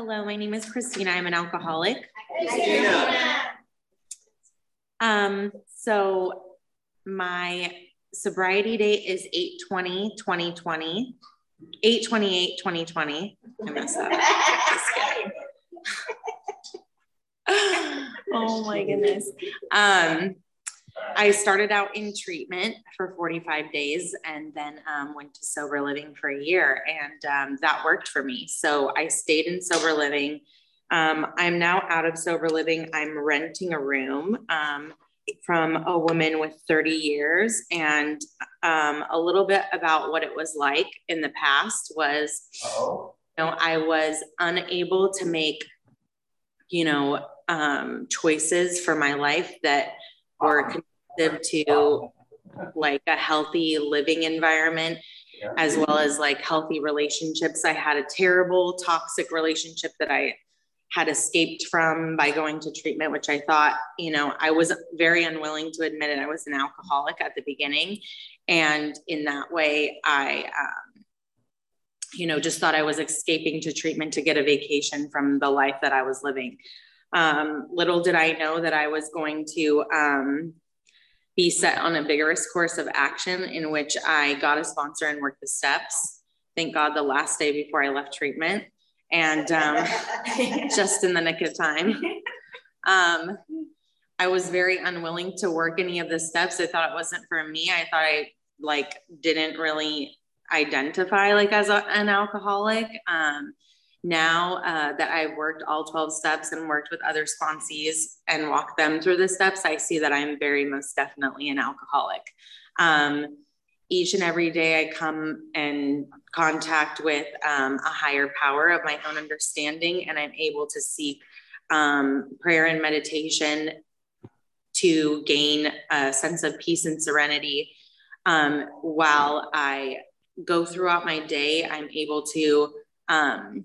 Hello, 0.00 0.24
my 0.24 0.36
name 0.36 0.54
is 0.54 0.64
Christina. 0.70 1.10
I'm 1.10 1.26
an 1.26 1.34
alcoholic. 1.34 2.08
Christina. 2.38 3.10
Um, 5.00 5.50
so 5.74 6.40
my 7.04 7.74
sobriety 8.14 8.76
date 8.76 9.06
is 9.08 9.26
820 9.32 10.14
2020, 10.16 11.16
828 11.82 12.58
2020. 12.58 13.38
I 13.66 13.70
messed 13.72 13.98
up. 13.98 14.12
oh 18.34 18.62
my 18.64 18.84
goodness. 18.84 19.28
Um, 19.72 20.36
I 21.16 21.32
started 21.32 21.72
out 21.72 21.96
in 21.96 22.12
treatment 22.16 22.76
for 22.96 23.12
45 23.16 23.72
days 23.72 24.14
and 24.24 24.54
then 24.54 24.80
um, 24.86 25.14
went 25.14 25.34
to 25.34 25.44
sober 25.44 25.80
living 25.80 26.14
for 26.14 26.30
a 26.30 26.40
year, 26.40 26.82
and 26.88 27.24
um, 27.24 27.58
that 27.60 27.82
worked 27.84 28.08
for 28.08 28.22
me. 28.22 28.46
So 28.46 28.92
I 28.96 29.08
stayed 29.08 29.46
in 29.46 29.60
sober 29.60 29.92
living. 29.92 30.40
Um, 30.90 31.26
I'm 31.36 31.58
now 31.58 31.82
out 31.88 32.06
of 32.06 32.16
sober 32.16 32.48
living. 32.48 32.88
I'm 32.94 33.18
renting 33.18 33.72
a 33.72 33.80
room 33.80 34.46
um, 34.48 34.94
from 35.44 35.76
a 35.88 35.98
woman 35.98 36.38
with 36.38 36.54
30 36.68 36.90
years, 36.90 37.62
and 37.72 38.20
um, 38.62 39.04
a 39.10 39.18
little 39.18 39.44
bit 39.44 39.64
about 39.72 40.10
what 40.10 40.22
it 40.22 40.34
was 40.34 40.54
like 40.56 40.88
in 41.08 41.20
the 41.20 41.30
past 41.30 41.92
was, 41.96 42.48
Uh-oh. 42.64 43.14
you 43.36 43.44
know, 43.44 43.56
I 43.58 43.78
was 43.78 44.22
unable 44.38 45.12
to 45.14 45.26
make, 45.26 45.64
you 46.70 46.84
know, 46.84 47.26
um, 47.48 48.06
choices 48.08 48.84
for 48.84 48.94
my 48.94 49.14
life 49.14 49.52
that 49.62 49.94
were 50.40 50.70
to 51.18 52.08
like 52.74 53.02
a 53.06 53.16
healthy 53.16 53.78
living 53.78 54.22
environment 54.24 54.98
as 55.56 55.76
well 55.76 55.98
as 55.98 56.18
like 56.18 56.40
healthy 56.40 56.80
relationships. 56.80 57.64
I 57.64 57.72
had 57.72 57.96
a 57.96 58.04
terrible 58.08 58.74
toxic 58.74 59.30
relationship 59.30 59.92
that 60.00 60.10
I 60.10 60.34
had 60.90 61.08
escaped 61.08 61.66
from 61.70 62.16
by 62.16 62.30
going 62.30 62.60
to 62.60 62.72
treatment, 62.72 63.12
which 63.12 63.28
I 63.28 63.40
thought, 63.40 63.76
you 63.98 64.10
know, 64.10 64.34
I 64.40 64.50
was 64.50 64.72
very 64.94 65.24
unwilling 65.24 65.70
to 65.72 65.84
admit 65.84 66.10
it. 66.10 66.18
I 66.18 66.26
was 66.26 66.46
an 66.46 66.54
alcoholic 66.54 67.20
at 67.20 67.34
the 67.36 67.42
beginning. 67.42 67.98
And 68.48 68.98
in 69.06 69.24
that 69.24 69.52
way, 69.52 70.00
I, 70.04 70.44
um, 70.44 71.04
you 72.14 72.26
know, 72.26 72.40
just 72.40 72.58
thought 72.58 72.74
I 72.74 72.82
was 72.82 72.98
escaping 72.98 73.60
to 73.62 73.72
treatment 73.72 74.14
to 74.14 74.22
get 74.22 74.38
a 74.38 74.42
vacation 74.42 75.10
from 75.10 75.38
the 75.38 75.50
life 75.50 75.76
that 75.82 75.92
I 75.92 76.02
was 76.02 76.22
living. 76.22 76.56
Um, 77.12 77.68
little 77.70 78.02
did 78.02 78.14
I 78.14 78.32
know 78.32 78.60
that 78.60 78.72
I 78.72 78.88
was 78.88 79.10
going 79.12 79.46
to 79.56 79.84
um, 79.92 80.54
be 81.38 81.48
set 81.50 81.78
on 81.78 81.94
a 81.94 82.02
vigorous 82.02 82.50
course 82.50 82.78
of 82.78 82.88
action 82.94 83.44
in 83.44 83.70
which 83.70 83.96
I 84.04 84.34
got 84.40 84.58
a 84.58 84.64
sponsor 84.64 85.06
and 85.06 85.20
worked 85.20 85.40
the 85.40 85.46
steps. 85.46 86.22
Thank 86.56 86.74
God 86.74 86.94
the 86.94 87.02
last 87.02 87.38
day 87.38 87.52
before 87.52 87.80
I 87.80 87.90
left 87.90 88.12
treatment 88.12 88.64
and 89.12 89.50
um, 89.52 89.86
just 90.74 91.04
in 91.04 91.14
the 91.14 91.20
nick 91.20 91.40
of 91.40 91.56
time. 91.56 91.94
Um, 92.88 93.38
I 94.18 94.26
was 94.26 94.50
very 94.50 94.78
unwilling 94.78 95.34
to 95.38 95.50
work 95.52 95.78
any 95.78 96.00
of 96.00 96.08
the 96.08 96.18
steps. 96.18 96.58
I 96.58 96.66
thought 96.66 96.90
it 96.90 96.94
wasn't 96.94 97.24
for 97.28 97.46
me. 97.46 97.70
I 97.70 97.86
thought 97.88 98.02
I 98.02 98.30
like 98.60 98.96
didn't 99.20 99.60
really 99.60 100.18
identify 100.52 101.34
like 101.34 101.52
as 101.52 101.68
a, 101.68 101.86
an 101.88 102.08
alcoholic. 102.08 102.88
Um, 103.06 103.54
now 104.08 104.56
uh, 104.64 104.96
that 104.96 105.10
I've 105.10 105.36
worked 105.36 105.62
all 105.68 105.84
12 105.84 106.12
steps 106.12 106.52
and 106.52 106.68
worked 106.68 106.90
with 106.90 107.00
other 107.06 107.26
sponsees 107.26 108.16
and 108.26 108.48
walked 108.48 108.76
them 108.78 109.00
through 109.00 109.18
the 109.18 109.28
steps, 109.28 109.64
I 109.64 109.76
see 109.76 109.98
that 109.98 110.12
I'm 110.12 110.38
very 110.38 110.64
most 110.64 110.96
definitely 110.96 111.50
an 111.50 111.58
alcoholic. 111.58 112.22
Um, 112.78 113.36
each 113.90 114.14
and 114.14 114.22
every 114.22 114.50
day 114.50 114.80
I 114.80 114.92
come 114.92 115.50
in 115.54 116.08
contact 116.34 117.00
with 117.02 117.26
um, 117.46 117.78
a 117.84 117.88
higher 117.88 118.32
power 118.40 118.68
of 118.68 118.84
my 118.84 118.98
own 119.08 119.16
understanding, 119.16 120.08
and 120.08 120.18
I'm 120.18 120.32
able 120.32 120.66
to 120.66 120.80
seek 120.80 121.20
um, 121.70 122.30
prayer 122.40 122.66
and 122.66 122.80
meditation 122.80 123.70
to 124.74 125.22
gain 125.24 125.72
a 125.90 126.12
sense 126.12 126.42
of 126.42 126.58
peace 126.58 126.84
and 126.84 127.02
serenity. 127.02 127.72
Um, 128.26 128.66
while 128.82 129.50
I 129.54 129.98
go 130.44 130.64
throughout 130.64 131.04
my 131.04 131.20
day, 131.20 131.64
I'm 131.64 131.88
able 131.90 132.22
to 132.34 132.72
um, 133.08 133.64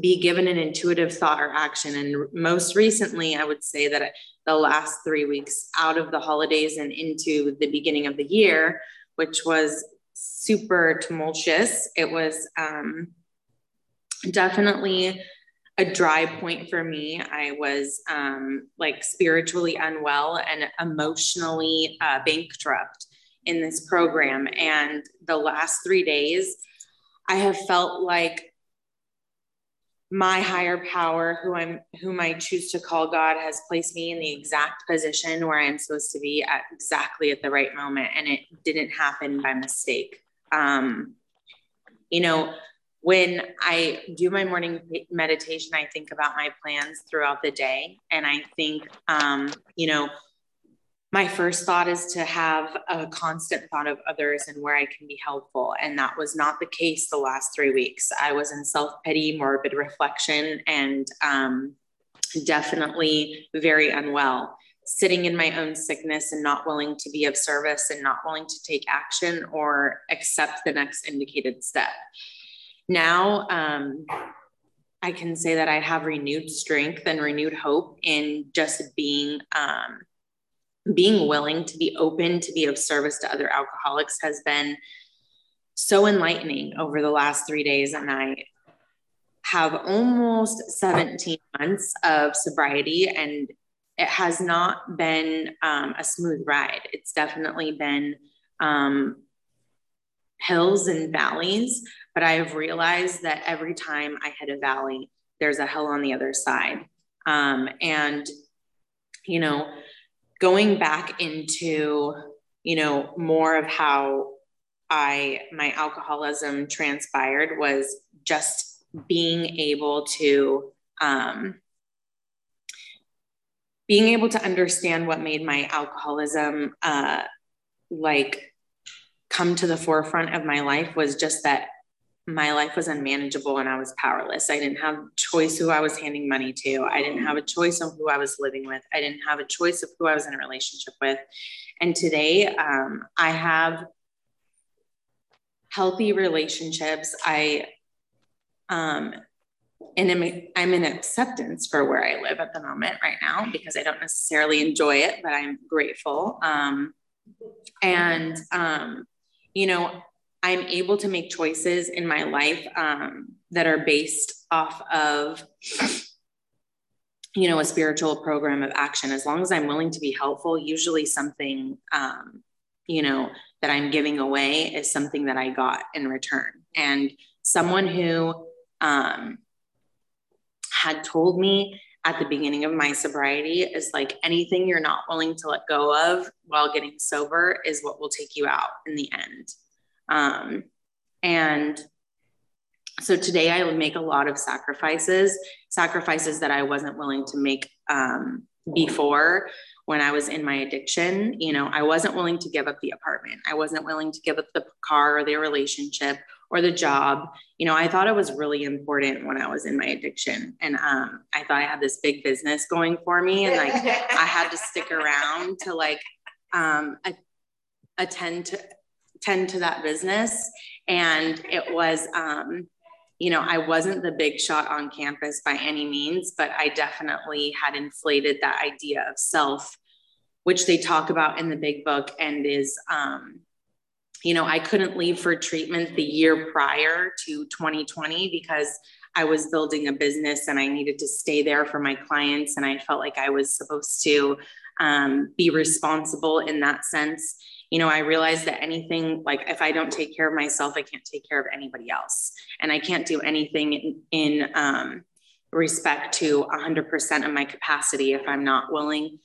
be 0.00 0.20
given 0.20 0.48
an 0.48 0.58
intuitive 0.58 1.16
thought 1.16 1.40
or 1.40 1.52
action. 1.52 1.96
And 1.96 2.26
most 2.32 2.74
recently, 2.76 3.36
I 3.36 3.44
would 3.44 3.62
say 3.62 3.88
that 3.88 4.12
the 4.46 4.54
last 4.54 5.00
three 5.04 5.24
weeks 5.24 5.68
out 5.78 5.98
of 5.98 6.10
the 6.10 6.20
holidays 6.20 6.78
and 6.78 6.90
into 6.90 7.56
the 7.60 7.70
beginning 7.70 8.06
of 8.06 8.16
the 8.16 8.24
year, 8.24 8.80
which 9.16 9.42
was 9.44 9.84
super 10.14 10.98
tumultuous, 11.02 11.88
it 11.96 12.10
was 12.10 12.48
um, 12.58 13.08
definitely 14.30 15.22
a 15.78 15.84
dry 15.92 16.26
point 16.26 16.68
for 16.68 16.82
me. 16.84 17.20
I 17.20 17.52
was 17.58 18.00
um, 18.10 18.68
like 18.78 19.02
spiritually 19.02 19.76
unwell 19.76 20.38
and 20.38 20.70
emotionally 20.80 21.96
uh, 22.00 22.20
bankrupt 22.24 23.06
in 23.44 23.60
this 23.60 23.86
program. 23.86 24.46
And 24.56 25.02
the 25.26 25.36
last 25.36 25.80
three 25.84 26.04
days, 26.04 26.56
I 27.28 27.36
have 27.36 27.56
felt 27.66 28.02
like 28.02 28.51
my 30.12 30.42
higher 30.42 30.84
power 30.92 31.38
who 31.42 31.54
i'm 31.54 31.80
whom 32.02 32.20
i 32.20 32.34
choose 32.34 32.70
to 32.70 32.78
call 32.78 33.10
god 33.10 33.38
has 33.38 33.62
placed 33.66 33.94
me 33.94 34.10
in 34.10 34.18
the 34.18 34.30
exact 34.30 34.84
position 34.86 35.46
where 35.46 35.58
i'm 35.58 35.78
supposed 35.78 36.12
to 36.12 36.20
be 36.20 36.42
at 36.42 36.60
exactly 36.70 37.30
at 37.30 37.40
the 37.40 37.50
right 37.50 37.74
moment 37.74 38.08
and 38.14 38.28
it 38.28 38.40
didn't 38.62 38.90
happen 38.90 39.40
by 39.40 39.54
mistake. 39.54 40.22
Um, 40.52 41.14
you 42.10 42.20
know 42.20 42.52
when 43.00 43.40
i 43.62 44.02
do 44.14 44.28
my 44.28 44.44
morning 44.44 44.80
meditation 45.10 45.70
i 45.72 45.88
think 45.94 46.12
about 46.12 46.36
my 46.36 46.50
plans 46.62 47.04
throughout 47.10 47.42
the 47.42 47.50
day 47.50 47.96
and 48.10 48.26
i 48.26 48.42
think 48.54 48.86
um, 49.08 49.50
you 49.76 49.86
know 49.86 50.10
my 51.12 51.28
first 51.28 51.66
thought 51.66 51.88
is 51.88 52.06
to 52.06 52.24
have 52.24 52.74
a 52.88 53.06
constant 53.06 53.68
thought 53.70 53.86
of 53.86 53.98
others 54.08 54.44
and 54.48 54.62
where 54.62 54.74
I 54.74 54.86
can 54.86 55.06
be 55.06 55.20
helpful. 55.22 55.74
And 55.80 55.98
that 55.98 56.16
was 56.16 56.34
not 56.34 56.58
the 56.58 56.66
case 56.66 57.10
the 57.10 57.18
last 57.18 57.50
three 57.54 57.70
weeks. 57.70 58.10
I 58.18 58.32
was 58.32 58.50
in 58.50 58.64
self 58.64 58.94
pity, 59.04 59.36
morbid 59.36 59.74
reflection, 59.74 60.60
and 60.66 61.06
um, 61.22 61.74
definitely 62.46 63.46
very 63.54 63.90
unwell, 63.90 64.56
sitting 64.86 65.26
in 65.26 65.36
my 65.36 65.50
own 65.58 65.76
sickness 65.76 66.32
and 66.32 66.42
not 66.42 66.66
willing 66.66 66.96
to 67.00 67.10
be 67.10 67.26
of 67.26 67.36
service 67.36 67.90
and 67.90 68.02
not 68.02 68.18
willing 68.24 68.46
to 68.46 68.62
take 68.66 68.84
action 68.88 69.44
or 69.52 70.00
accept 70.10 70.60
the 70.64 70.72
next 70.72 71.06
indicated 71.06 71.62
step. 71.62 71.90
Now, 72.88 73.46
um, 73.50 74.06
I 75.02 75.12
can 75.12 75.36
say 75.36 75.56
that 75.56 75.68
I 75.68 75.80
have 75.80 76.06
renewed 76.06 76.48
strength 76.48 77.02
and 77.04 77.20
renewed 77.20 77.52
hope 77.52 77.98
in 78.02 78.46
just 78.54 78.96
being. 78.96 79.40
Um, 79.54 80.00
being 80.94 81.28
willing 81.28 81.64
to 81.64 81.78
be 81.78 81.96
open 81.98 82.40
to 82.40 82.52
be 82.52 82.64
of 82.64 82.76
service 82.76 83.18
to 83.18 83.32
other 83.32 83.50
alcoholics 83.52 84.18
has 84.22 84.42
been 84.44 84.76
so 85.74 86.06
enlightening 86.06 86.74
over 86.78 87.00
the 87.00 87.10
last 87.10 87.46
three 87.46 87.62
days 87.62 87.94
and 87.94 88.10
i 88.10 88.34
have 89.44 89.74
almost 89.74 90.78
17 90.78 91.36
months 91.58 91.92
of 92.04 92.34
sobriety 92.34 93.08
and 93.08 93.48
it 93.98 94.08
has 94.08 94.40
not 94.40 94.96
been 94.96 95.50
um, 95.62 95.94
a 95.98 96.02
smooth 96.02 96.42
ride. 96.46 96.80
It's 96.92 97.12
definitely 97.12 97.72
been 97.72 98.14
um, 98.60 99.16
hills 100.40 100.88
and 100.88 101.12
valleys 101.12 101.82
but 102.14 102.24
i 102.24 102.32
have 102.32 102.54
realized 102.54 103.22
that 103.22 103.42
every 103.46 103.74
time 103.74 104.16
i 104.24 104.32
hit 104.40 104.48
a 104.48 104.58
valley 104.58 105.08
there's 105.42 105.58
a 105.58 105.66
hill 105.66 105.86
on 105.86 106.02
the 106.02 106.12
other 106.12 106.32
side. 106.32 106.86
Um, 107.26 107.68
and 107.80 108.24
you 109.26 109.40
know 109.40 109.68
going 110.42 110.76
back 110.76 111.22
into 111.22 112.12
you 112.64 112.74
know 112.74 113.14
more 113.16 113.56
of 113.56 113.64
how 113.64 114.32
i 114.90 115.40
my 115.52 115.70
alcoholism 115.70 116.66
transpired 116.66 117.50
was 117.60 118.00
just 118.24 118.84
being 119.06 119.58
able 119.58 120.04
to 120.04 120.72
um, 121.00 121.54
being 123.86 124.08
able 124.08 124.28
to 124.28 124.44
understand 124.44 125.06
what 125.06 125.20
made 125.20 125.44
my 125.44 125.68
alcoholism 125.70 126.74
uh, 126.82 127.22
like 127.90 128.52
come 129.30 129.54
to 129.54 129.66
the 129.68 129.76
forefront 129.76 130.34
of 130.34 130.44
my 130.44 130.60
life 130.60 130.94
was 130.96 131.14
just 131.16 131.44
that 131.44 131.68
my 132.26 132.52
life 132.52 132.76
was 132.76 132.86
unmanageable 132.86 133.58
and 133.58 133.68
I 133.68 133.78
was 133.78 133.94
powerless. 133.98 134.48
I 134.48 134.58
didn't 134.58 134.78
have 134.78 134.96
choice 135.16 135.58
who 135.58 135.70
I 135.70 135.80
was 135.80 135.98
handing 135.98 136.28
money 136.28 136.52
to. 136.52 136.84
I 136.84 137.02
didn't 137.02 137.24
have 137.24 137.36
a 137.36 137.42
choice 137.42 137.80
of 137.80 137.96
who 137.98 138.08
I 138.08 138.16
was 138.16 138.36
living 138.38 138.66
with. 138.66 138.82
I 138.94 139.00
didn't 139.00 139.20
have 139.26 139.40
a 139.40 139.44
choice 139.44 139.82
of 139.82 139.90
who 139.98 140.06
I 140.06 140.14
was 140.14 140.26
in 140.26 140.34
a 140.34 140.38
relationship 140.38 140.94
with. 141.00 141.18
And 141.80 141.96
today, 141.96 142.46
um, 142.46 143.02
I 143.18 143.30
have 143.30 143.84
healthy 145.70 146.12
relationships. 146.12 147.16
I 147.24 147.66
um, 148.68 149.14
and 149.96 150.10
I'm, 150.10 150.42
I'm 150.56 150.74
in 150.74 150.84
acceptance 150.84 151.66
for 151.66 151.84
where 151.84 152.04
I 152.04 152.20
live 152.22 152.38
at 152.38 152.54
the 152.54 152.62
moment 152.62 152.94
right 153.02 153.16
now 153.20 153.48
because 153.50 153.76
I 153.76 153.82
don't 153.82 154.00
necessarily 154.00 154.66
enjoy 154.66 154.96
it, 154.96 155.20
but 155.22 155.32
I'm 155.32 155.58
grateful. 155.68 156.38
Um, 156.42 156.94
and 157.82 158.38
um, 158.52 159.06
you 159.54 159.66
know, 159.66 160.02
I'm 160.42 160.60
able 160.60 160.96
to 160.98 161.08
make 161.08 161.30
choices 161.30 161.88
in 161.88 162.06
my 162.06 162.24
life 162.24 162.66
um, 162.76 163.34
that 163.52 163.66
are 163.66 163.78
based 163.78 164.46
off 164.50 164.82
of, 164.92 165.44
you 167.36 167.48
know, 167.48 167.60
a 167.60 167.64
spiritual 167.64 168.16
program 168.16 168.62
of 168.62 168.72
action. 168.74 169.12
As 169.12 169.24
long 169.24 169.40
as 169.42 169.52
I'm 169.52 169.66
willing 169.66 169.90
to 169.90 170.00
be 170.00 170.16
helpful, 170.18 170.58
usually 170.58 171.06
something, 171.06 171.78
um, 171.92 172.42
you 172.86 173.02
know, 173.02 173.30
that 173.60 173.70
I'm 173.70 173.90
giving 173.90 174.18
away 174.18 174.74
is 174.74 174.92
something 174.92 175.26
that 175.26 175.36
I 175.36 175.50
got 175.50 175.84
in 175.94 176.08
return. 176.08 176.50
And 176.76 177.12
someone 177.42 177.86
who 177.86 178.46
um, 178.80 179.38
had 180.72 181.04
told 181.04 181.38
me 181.38 181.80
at 182.04 182.18
the 182.18 182.24
beginning 182.24 182.64
of 182.64 182.72
my 182.72 182.92
sobriety 182.92 183.62
is 183.62 183.90
like 183.94 184.18
anything 184.24 184.66
you're 184.66 184.80
not 184.80 185.04
willing 185.08 185.36
to 185.36 185.48
let 185.48 185.60
go 185.68 185.94
of 185.94 186.28
while 186.46 186.72
getting 186.72 186.94
sober 186.98 187.58
is 187.64 187.80
what 187.82 188.00
will 188.00 188.08
take 188.08 188.34
you 188.34 188.46
out 188.46 188.70
in 188.86 188.96
the 188.96 189.08
end. 189.12 189.48
Um, 190.12 190.64
and 191.22 191.80
so 193.00 193.16
today 193.16 193.50
I 193.50 193.64
would 193.64 193.78
make 193.78 193.96
a 193.96 194.00
lot 194.00 194.28
of 194.28 194.36
sacrifices, 194.36 195.36
sacrifices 195.70 196.40
that 196.40 196.50
I 196.50 196.62
wasn't 196.62 196.98
willing 196.98 197.24
to 197.26 197.38
make 197.38 197.68
um, 197.88 198.44
before 198.74 199.48
when 199.86 200.02
I 200.02 200.12
was 200.12 200.28
in 200.28 200.44
my 200.44 200.56
addiction. 200.56 201.40
You 201.40 201.54
know, 201.54 201.68
I 201.72 201.82
wasn't 201.82 202.14
willing 202.14 202.38
to 202.40 202.50
give 202.50 202.68
up 202.68 202.78
the 202.82 202.90
apartment. 202.90 203.40
I 203.48 203.54
wasn't 203.54 203.86
willing 203.86 204.12
to 204.12 204.20
give 204.20 204.38
up 204.38 204.46
the 204.54 204.66
car 204.86 205.18
or 205.18 205.24
the 205.24 205.36
relationship 205.36 206.18
or 206.50 206.60
the 206.60 206.70
job. 206.70 207.28
You 207.56 207.66
know, 207.66 207.74
I 207.74 207.88
thought 207.88 208.06
it 208.06 208.14
was 208.14 208.32
really 208.32 208.64
important 208.64 209.26
when 209.26 209.40
I 209.40 209.48
was 209.48 209.64
in 209.64 209.78
my 209.78 209.86
addiction. 209.86 210.54
And 210.60 210.76
um, 210.76 211.22
I 211.32 211.44
thought 211.44 211.62
I 211.62 211.62
had 211.62 211.80
this 211.80 212.00
big 212.02 212.22
business 212.22 212.66
going 212.66 212.98
for 213.04 213.22
me. 213.22 213.46
And 213.46 213.56
like 213.56 213.72
I 213.72 214.26
had 214.26 214.50
to 214.50 214.58
stick 214.58 214.92
around 214.92 215.58
to 215.60 215.74
like 215.74 216.02
um, 216.52 216.98
attend 217.96 218.46
to 218.46 218.60
tend 219.22 219.48
to 219.50 219.60
that 219.60 219.82
business. 219.82 220.50
And 220.88 221.40
it 221.48 221.72
was, 221.72 222.06
um, 222.14 222.66
you 223.18 223.30
know, 223.30 223.44
I 223.46 223.58
wasn't 223.58 224.02
the 224.02 224.12
big 224.12 224.40
shot 224.40 224.68
on 224.68 224.90
campus 224.90 225.42
by 225.44 225.56
any 225.60 225.88
means, 225.88 226.32
but 226.36 226.50
I 226.58 226.68
definitely 226.68 227.54
had 227.62 227.76
inflated 227.76 228.38
that 228.42 228.62
idea 228.64 229.06
of 229.08 229.18
self, 229.18 229.78
which 230.42 230.66
they 230.66 230.76
talk 230.76 231.10
about 231.10 231.38
in 231.38 231.48
the 231.48 231.56
big 231.56 231.84
book 231.84 232.10
and 232.18 232.44
is, 232.44 232.76
um, 232.90 233.40
you 234.24 234.34
know, 234.34 234.44
I 234.44 234.58
couldn't 234.58 234.96
leave 234.96 235.20
for 235.20 235.36
treatment 235.36 235.94
the 235.94 236.02
year 236.02 236.50
prior 236.52 237.12
to 237.26 237.44
2020 237.44 238.30
because 238.30 238.68
I 239.14 239.24
was 239.24 239.48
building 239.48 239.88
a 239.88 239.92
business 239.92 240.48
and 240.48 240.58
I 240.58 240.66
needed 240.66 240.98
to 241.00 241.08
stay 241.08 241.42
there 241.42 241.64
for 241.64 241.78
my 241.78 241.94
clients. 241.94 242.56
And 242.56 242.64
I 242.64 242.78
felt 242.78 243.00
like 243.00 243.18
I 243.18 243.30
was 243.30 243.56
supposed 243.56 244.02
to 244.04 244.38
um, 244.80 245.32
be 245.36 245.50
responsible 245.50 246.40
in 246.40 246.60
that 246.60 246.84
sense 246.84 247.36
you 247.72 247.78
know, 247.78 247.88
I 247.88 248.00
realized 248.00 248.44
that 248.44 248.62
anything 248.62 249.22
like 249.24 249.44
if 249.48 249.62
I 249.62 249.72
don't 249.72 249.90
take 249.90 250.14
care 250.14 250.28
of 250.28 250.34
myself, 250.34 250.74
I 250.76 250.82
can't 250.82 251.02
take 251.06 251.26
care 251.26 251.40
of 251.40 251.46
anybody 251.54 251.88
else. 251.90 252.32
And 252.60 252.70
I 252.70 252.78
can't 252.78 253.06
do 253.06 253.22
anything 253.22 253.72
in, 253.72 254.02
in 254.10 254.50
um, 254.54 255.04
respect 255.52 256.12
to 256.16 256.44
100% 256.52 257.24
of 257.26 257.32
my 257.32 257.46
capacity 257.46 258.12
if 258.12 258.20
I'm 258.28 258.44
not 258.44 258.70
willing, 258.70 259.20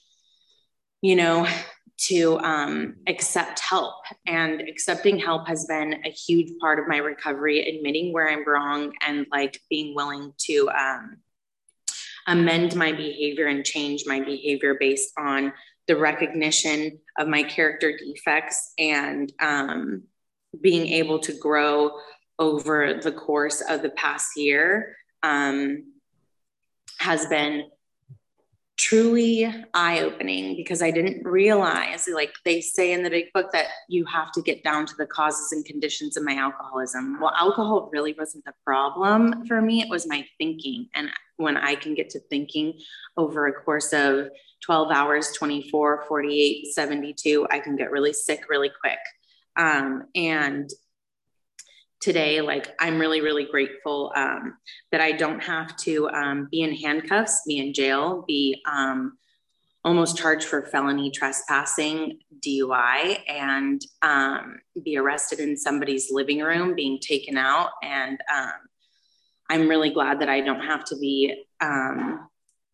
you 1.01 1.17
know, 1.17 1.45
to 2.05 2.39
um, 2.39 2.95
accept 3.05 3.59
help. 3.59 3.95
And 4.25 4.61
accepting 4.61 5.19
help 5.19 5.45
has 5.49 5.65
been 5.65 5.95
a 6.05 6.09
huge 6.09 6.57
part 6.61 6.79
of 6.79 6.87
my 6.87 6.99
recovery, 6.99 7.67
admitting 7.67 8.13
where 8.13 8.29
I'm 8.29 8.47
wrong 8.47 8.93
and 9.05 9.25
like 9.29 9.59
being 9.69 9.93
willing 9.93 10.31
to 10.43 10.69
um, 10.69 11.17
amend 12.27 12.77
my 12.77 12.93
behavior 12.93 13.47
and 13.47 13.65
change 13.65 14.03
my 14.05 14.21
behavior 14.21 14.77
based 14.79 15.11
on 15.17 15.51
the 15.87 15.95
recognition 15.95 16.99
of 17.17 17.27
my 17.27 17.43
character 17.43 17.97
defects 17.97 18.73
and 18.77 19.31
um, 19.39 20.03
being 20.61 20.87
able 20.87 21.19
to 21.19 21.33
grow 21.33 21.91
over 22.39 22.99
the 23.01 23.11
course 23.11 23.61
of 23.61 23.81
the 23.81 23.89
past 23.91 24.31
year 24.35 24.95
um, 25.23 25.93
has 26.99 27.25
been 27.27 27.63
truly 28.77 29.51
eye 29.73 30.01
opening 30.01 30.55
because 30.55 30.81
I 30.81 30.91
didn't 30.91 31.25
realize, 31.25 32.07
like 32.07 32.33
they 32.45 32.61
say 32.61 32.93
in 32.93 33.03
the 33.03 33.09
big 33.09 33.33
book, 33.33 33.51
that 33.51 33.65
you 33.89 34.05
have 34.05 34.31
to 34.33 34.41
get 34.41 34.63
down 34.63 34.85
to 34.85 34.95
the 34.95 35.07
causes 35.07 35.51
and 35.51 35.65
conditions 35.65 36.15
of 36.15 36.23
my 36.23 36.35
alcoholism. 36.35 37.19
Well, 37.19 37.33
alcohol 37.35 37.89
really 37.91 38.13
wasn't 38.13 38.45
the 38.45 38.53
problem 38.63 39.45
for 39.47 39.61
me, 39.61 39.81
it 39.81 39.89
was 39.89 40.07
my 40.07 40.25
thinking. 40.37 40.87
And 40.93 41.09
when 41.37 41.57
I 41.57 41.75
can 41.75 41.95
get 41.95 42.09
to 42.11 42.19
thinking 42.19 42.79
over 43.17 43.47
a 43.47 43.53
course 43.53 43.93
of 43.93 44.29
12 44.63 44.91
hours, 44.91 45.31
24, 45.31 46.05
48, 46.07 46.67
72, 46.67 47.47
I 47.49 47.59
can 47.59 47.75
get 47.75 47.91
really 47.91 48.13
sick 48.13 48.45
really 48.49 48.71
quick. 48.81 48.99
Um, 49.55 50.03
and 50.15 50.69
today, 52.07 52.39
like 52.39 52.73
I'm 52.79 52.99
really, 52.99 53.19
really 53.19 53.43
grateful 53.43 54.13
um, 54.15 54.55
that 54.93 55.01
I 55.01 55.11
don't 55.11 55.41
have 55.43 55.75
to 55.79 56.09
um, 56.11 56.47
be 56.49 56.61
in 56.61 56.73
handcuffs, 56.73 57.41
be 57.45 57.57
in 57.57 57.73
jail, 57.73 58.23
be 58.25 58.61
um, 58.65 59.17
almost 59.83 60.17
charged 60.17 60.45
for 60.47 60.61
felony 60.61 61.11
trespassing, 61.11 62.19
DUI, 62.39 63.19
and 63.27 63.81
um, 64.03 64.61
be 64.81 64.95
arrested 64.95 65.41
in 65.41 65.57
somebody's 65.57 66.09
living 66.09 66.39
room, 66.39 66.75
being 66.75 66.97
taken 67.01 67.35
out. 67.35 67.71
And 67.83 68.17
um, 68.33 68.53
I'm 69.49 69.67
really 69.67 69.89
glad 69.89 70.21
that 70.21 70.29
I 70.29 70.39
don't 70.39 70.61
have 70.61 70.85
to 70.85 70.95
be 70.95 71.43
um, 71.59 72.29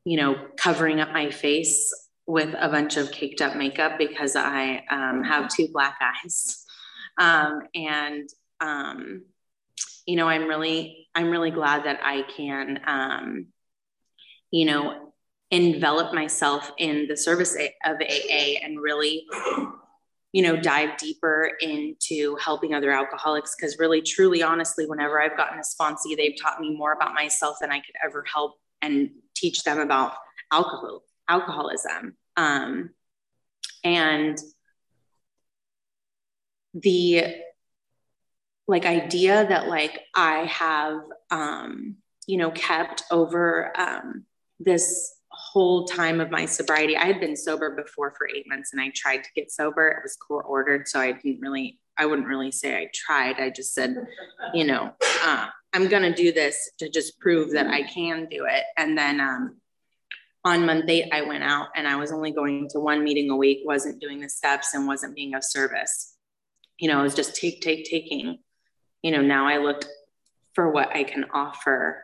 you 0.06 0.18
know, 0.18 0.36
covering 0.58 1.00
up 1.00 1.12
my 1.12 1.32
face 1.32 1.92
with 2.28 2.54
a 2.60 2.70
bunch 2.70 2.98
of 2.98 3.12
caked 3.12 3.42
up 3.42 3.56
makeup 3.56 3.98
because 3.98 4.36
I 4.36 4.84
have 4.90 5.50
two 5.50 5.70
black 5.74 5.98
eyes. 6.00 6.64
Um, 7.18 7.62
and, 7.74 8.30
um, 8.64 9.24
you 10.08 10.16
know, 10.16 10.28
I'm 10.28 10.48
really, 10.48 11.08
I'm 11.14 11.30
really 11.30 11.52
glad 11.52 11.86
that 11.86 12.00
I 12.04 12.24
can, 12.36 12.80
um, 12.88 13.48
you 14.52 14.66
know, 14.66 15.14
envelop 15.52 16.14
myself 16.14 16.72
in 16.78 17.08
the 17.08 17.18
service 17.18 17.56
of 17.56 17.98
AA 18.02 18.60
and 18.64 18.80
really, 18.80 19.26
you 20.32 20.42
know, 20.42 20.56
dive 20.56 20.98
deeper 20.98 21.52
into 21.62 22.36
helping 22.38 22.74
other 22.74 22.92
alcoholics. 22.92 23.54
Cause 23.56 23.78
really, 23.78 24.02
truly, 24.02 24.42
honestly, 24.42 24.86
whenever 24.86 25.22
I've 25.22 25.38
gotten 25.38 25.60
a 25.60 25.62
sponsee, 25.62 26.18
they've 26.18 26.36
taught 26.42 26.60
me 26.60 26.76
more 26.76 26.94
about 26.94 27.14
myself 27.14 27.58
than 27.62 27.72
I 27.72 27.78
could 27.78 27.96
ever 28.04 28.24
help 28.32 28.56
and 28.82 29.12
teach 29.36 29.64
them 29.64 29.80
about 29.80 30.14
alcohol 30.52 31.04
alcoholism 31.30 32.16
um, 32.36 32.90
and 33.84 34.38
the 36.74 37.36
like 38.68 38.86
idea 38.86 39.46
that 39.48 39.68
like 39.68 40.02
i 40.16 40.46
have 40.46 41.00
um, 41.32 41.96
you 42.28 42.38
know 42.38 42.52
kept 42.52 43.04
over 43.12 43.72
um, 43.78 44.26
this 44.60 45.16
whole 45.30 45.86
time 45.86 46.22
of 46.22 46.30
my 46.30 46.46
sobriety 46.46 46.96
i 46.96 47.06
had 47.06 47.20
been 47.20 47.36
sober 47.36 47.76
before 47.76 48.14
for 48.18 48.28
eight 48.30 48.46
months 48.48 48.72
and 48.72 48.82
i 48.82 48.90
tried 48.96 49.24
to 49.24 49.30
get 49.36 49.52
sober 49.52 49.88
it 49.88 50.04
was 50.04 50.16
court 50.16 50.46
ordered 50.48 50.88
so 50.88 51.00
i 51.00 51.12
didn't 51.12 51.42
really 51.42 51.80
i 51.98 52.06
wouldn't 52.06 52.28
really 52.28 52.52
say 52.52 52.78
i 52.78 52.88
tried 52.94 53.40
i 53.40 53.50
just 53.50 53.74
said 53.74 54.06
you 54.54 54.64
know 54.64 54.94
uh, 55.24 55.48
I'm 55.74 55.90
to 56.04 56.14
do 56.14 56.32
this 56.32 56.72
to 56.78 56.90
just 56.90 57.20
prove 57.20 57.52
that 57.52 57.68
I 57.68 57.84
can 57.84 58.28
do 58.30 58.46
it. 58.46 58.64
And 58.78 58.96
then 58.96 59.20
um, 59.20 59.58
on 60.46 60.66
month 60.66 60.88
eight, 60.88 61.10
I 61.12 61.24
went 61.24 61.44
out 61.44 61.70
and 61.76 61.88
I 61.88 61.96
was 61.96 62.12
only 62.12 62.32
going 62.32 62.70
to 62.70 62.80
one 62.80 63.04
meeting 63.04 63.32
a 63.32 63.36
week, 63.36 63.62
wasn't 63.66 64.00
doing 64.00 64.20
the 64.20 64.30
steps 64.30 64.76
and 64.76 64.88
wasn't 64.88 65.16
being 65.16 65.34
of 65.34 65.44
service. 65.44 66.16
You 66.78 66.90
know, 66.90 67.00
it 67.00 67.04
was 67.04 67.16
just 67.16 67.36
take, 67.36 67.62
take, 67.62 67.90
taking. 67.90 68.38
You 69.04 69.12
know, 69.12 69.22
now 69.22 69.48
I 69.48 69.58
look 69.58 69.86
for 70.56 70.72
what 70.72 70.96
I 70.96 71.04
can 71.04 71.26
offer 71.34 72.04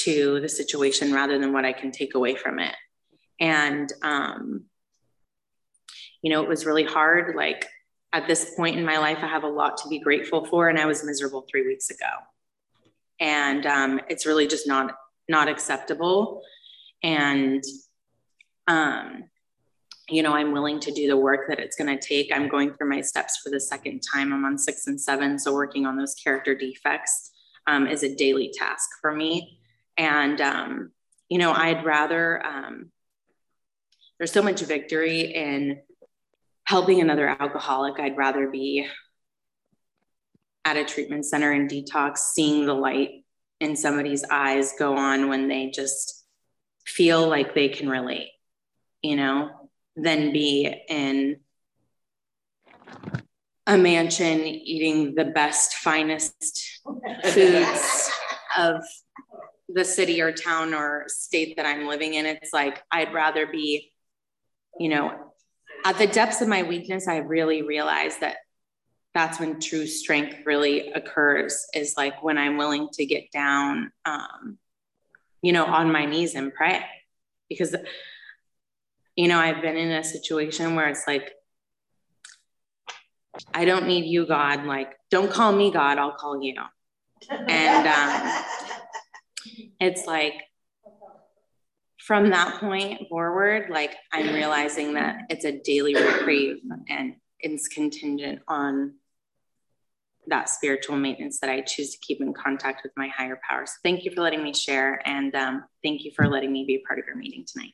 to 0.00 0.40
the 0.40 0.48
situation 0.48 1.12
rather 1.12 1.38
than 1.38 1.52
what 1.52 1.64
I 1.64 1.72
can 1.72 1.90
take 1.90 2.14
away 2.14 2.36
from 2.36 2.58
it. 2.58 2.74
And, 3.40 3.92
um, 4.02 4.64
you 6.22 6.30
know, 6.30 6.42
it 6.42 6.48
was 6.48 6.66
really 6.66 6.84
hard. 6.84 7.34
Like 7.34 7.66
at 8.12 8.28
this 8.28 8.54
point 8.54 8.78
in 8.78 8.84
my 8.84 8.98
life, 8.98 9.18
I 9.22 9.26
have 9.26 9.44
a 9.44 9.48
lot 9.48 9.78
to 9.78 9.88
be 9.88 9.98
grateful 9.98 10.44
for. 10.44 10.68
And 10.68 10.78
I 10.78 10.86
was 10.86 11.04
miserable 11.04 11.46
three 11.50 11.66
weeks 11.66 11.90
ago 11.90 12.06
and 13.20 13.66
um, 13.66 14.00
it's 14.08 14.26
really 14.26 14.46
just 14.46 14.66
not 14.66 14.94
not 15.28 15.48
acceptable 15.48 16.42
and 17.02 17.62
um, 18.66 19.24
you 20.08 20.22
know 20.22 20.34
i'm 20.34 20.52
willing 20.52 20.78
to 20.80 20.92
do 20.92 21.06
the 21.08 21.16
work 21.16 21.48
that 21.48 21.58
it's 21.58 21.76
going 21.76 21.98
to 21.98 22.06
take. 22.06 22.30
I'm 22.32 22.48
going 22.48 22.74
through 22.74 22.90
my 22.90 23.00
steps 23.00 23.38
for 23.42 23.50
the 23.50 23.60
second 23.60 24.00
time. 24.00 24.32
I'm 24.32 24.44
on 24.44 24.58
six 24.58 24.86
and 24.86 25.00
seven 25.00 25.38
so 25.38 25.52
working 25.54 25.86
on 25.86 25.96
those 25.96 26.14
character 26.14 26.54
defects 26.54 27.30
um, 27.66 27.86
is 27.86 28.02
a 28.02 28.14
daily 28.14 28.52
task 28.56 28.88
for 29.00 29.12
me. 29.12 29.58
And 29.96 30.40
um, 30.40 30.90
you 31.28 31.38
know 31.38 31.52
i'd 31.52 31.84
rather 31.84 32.44
um, 32.44 32.90
there's 34.18 34.32
so 34.32 34.42
much 34.42 34.60
victory 34.60 35.20
in 35.34 35.80
helping 36.64 37.00
another 37.00 37.28
alcoholic. 37.28 37.98
I'd 38.00 38.16
rather 38.16 38.48
be 38.48 38.86
at 40.64 40.76
a 40.76 40.84
treatment 40.84 41.26
center 41.26 41.52
in 41.52 41.68
detox, 41.68 42.18
seeing 42.18 42.64
the 42.64 42.74
light 42.74 43.24
in 43.60 43.76
somebody's 43.76 44.24
eyes 44.30 44.72
go 44.78 44.96
on 44.96 45.28
when 45.28 45.48
they 45.48 45.70
just 45.70 46.24
feel 46.86 47.28
like 47.28 47.54
they 47.54 47.68
can 47.68 47.88
relate, 47.88 48.30
you 49.02 49.16
know, 49.16 49.70
than 49.96 50.32
be 50.32 50.82
in 50.88 51.36
a 53.66 53.78
mansion 53.78 54.40
eating 54.40 55.14
the 55.14 55.24
best, 55.24 55.74
finest 55.74 56.80
foods 57.24 58.10
of 58.58 58.84
the 59.68 59.84
city 59.84 60.20
or 60.20 60.32
town 60.32 60.74
or 60.74 61.04
state 61.08 61.56
that 61.56 61.66
I'm 61.66 61.86
living 61.86 62.14
in. 62.14 62.26
It's 62.26 62.52
like 62.52 62.82
I'd 62.90 63.14
rather 63.14 63.46
be, 63.46 63.92
you 64.78 64.88
know, 64.88 65.32
at 65.84 65.98
the 65.98 66.06
depths 66.06 66.40
of 66.40 66.48
my 66.48 66.62
weakness, 66.62 67.08
I 67.08 67.18
really 67.18 67.62
realized 67.62 68.20
that 68.20 68.36
that's 69.14 69.38
when 69.38 69.60
true 69.60 69.86
strength 69.86 70.38
really 70.44 70.92
occurs 70.92 71.66
is 71.74 71.94
like 71.96 72.22
when 72.22 72.36
I'm 72.36 72.56
willing 72.56 72.88
to 72.94 73.06
get 73.06 73.30
down, 73.30 73.92
um, 74.04 74.58
you 75.40 75.52
know, 75.52 75.64
on 75.64 75.92
my 75.92 76.04
knees 76.04 76.34
and 76.34 76.52
pray. 76.52 76.84
Because, 77.48 77.76
you 79.16 79.28
know, 79.28 79.38
I've 79.38 79.62
been 79.62 79.76
in 79.76 79.92
a 79.92 80.04
situation 80.04 80.74
where 80.74 80.88
it's 80.88 81.04
like, 81.06 81.32
I 83.52 83.64
don't 83.64 83.86
need 83.86 84.06
you, 84.06 84.26
God. 84.26 84.64
Like, 84.64 84.92
don't 85.10 85.30
call 85.30 85.52
me 85.52 85.70
God, 85.70 85.98
I'll 85.98 86.12
call 86.12 86.42
you. 86.42 86.54
And 87.30 87.86
um, 87.88 88.42
it's 89.80 90.06
like, 90.06 90.34
from 92.04 92.30
that 92.30 92.60
point 92.60 93.08
forward, 93.08 93.70
like 93.70 93.94
I'm 94.12 94.34
realizing 94.34 94.92
that 94.94 95.22
it's 95.30 95.46
a 95.46 95.52
daily 95.52 95.94
reprieve 95.94 96.58
and 96.90 97.14
it's 97.40 97.66
contingent 97.66 98.40
on 98.46 98.96
that 100.26 100.50
spiritual 100.50 100.96
maintenance 100.96 101.40
that 101.40 101.48
I 101.48 101.62
choose 101.62 101.92
to 101.92 101.98
keep 101.98 102.20
in 102.20 102.34
contact 102.34 102.82
with 102.82 102.92
my 102.96 103.08
higher 103.08 103.40
powers. 103.48 103.72
Thank 103.82 104.04
you 104.04 104.10
for 104.10 104.20
letting 104.20 104.42
me 104.42 104.52
share. 104.52 105.00
And 105.06 105.34
um, 105.34 105.64
thank 105.82 106.04
you 106.04 106.12
for 106.14 106.28
letting 106.28 106.52
me 106.52 106.64
be 106.66 106.84
part 106.86 106.98
of 106.98 107.06
your 107.06 107.16
meeting 107.16 107.46
tonight. 107.46 107.72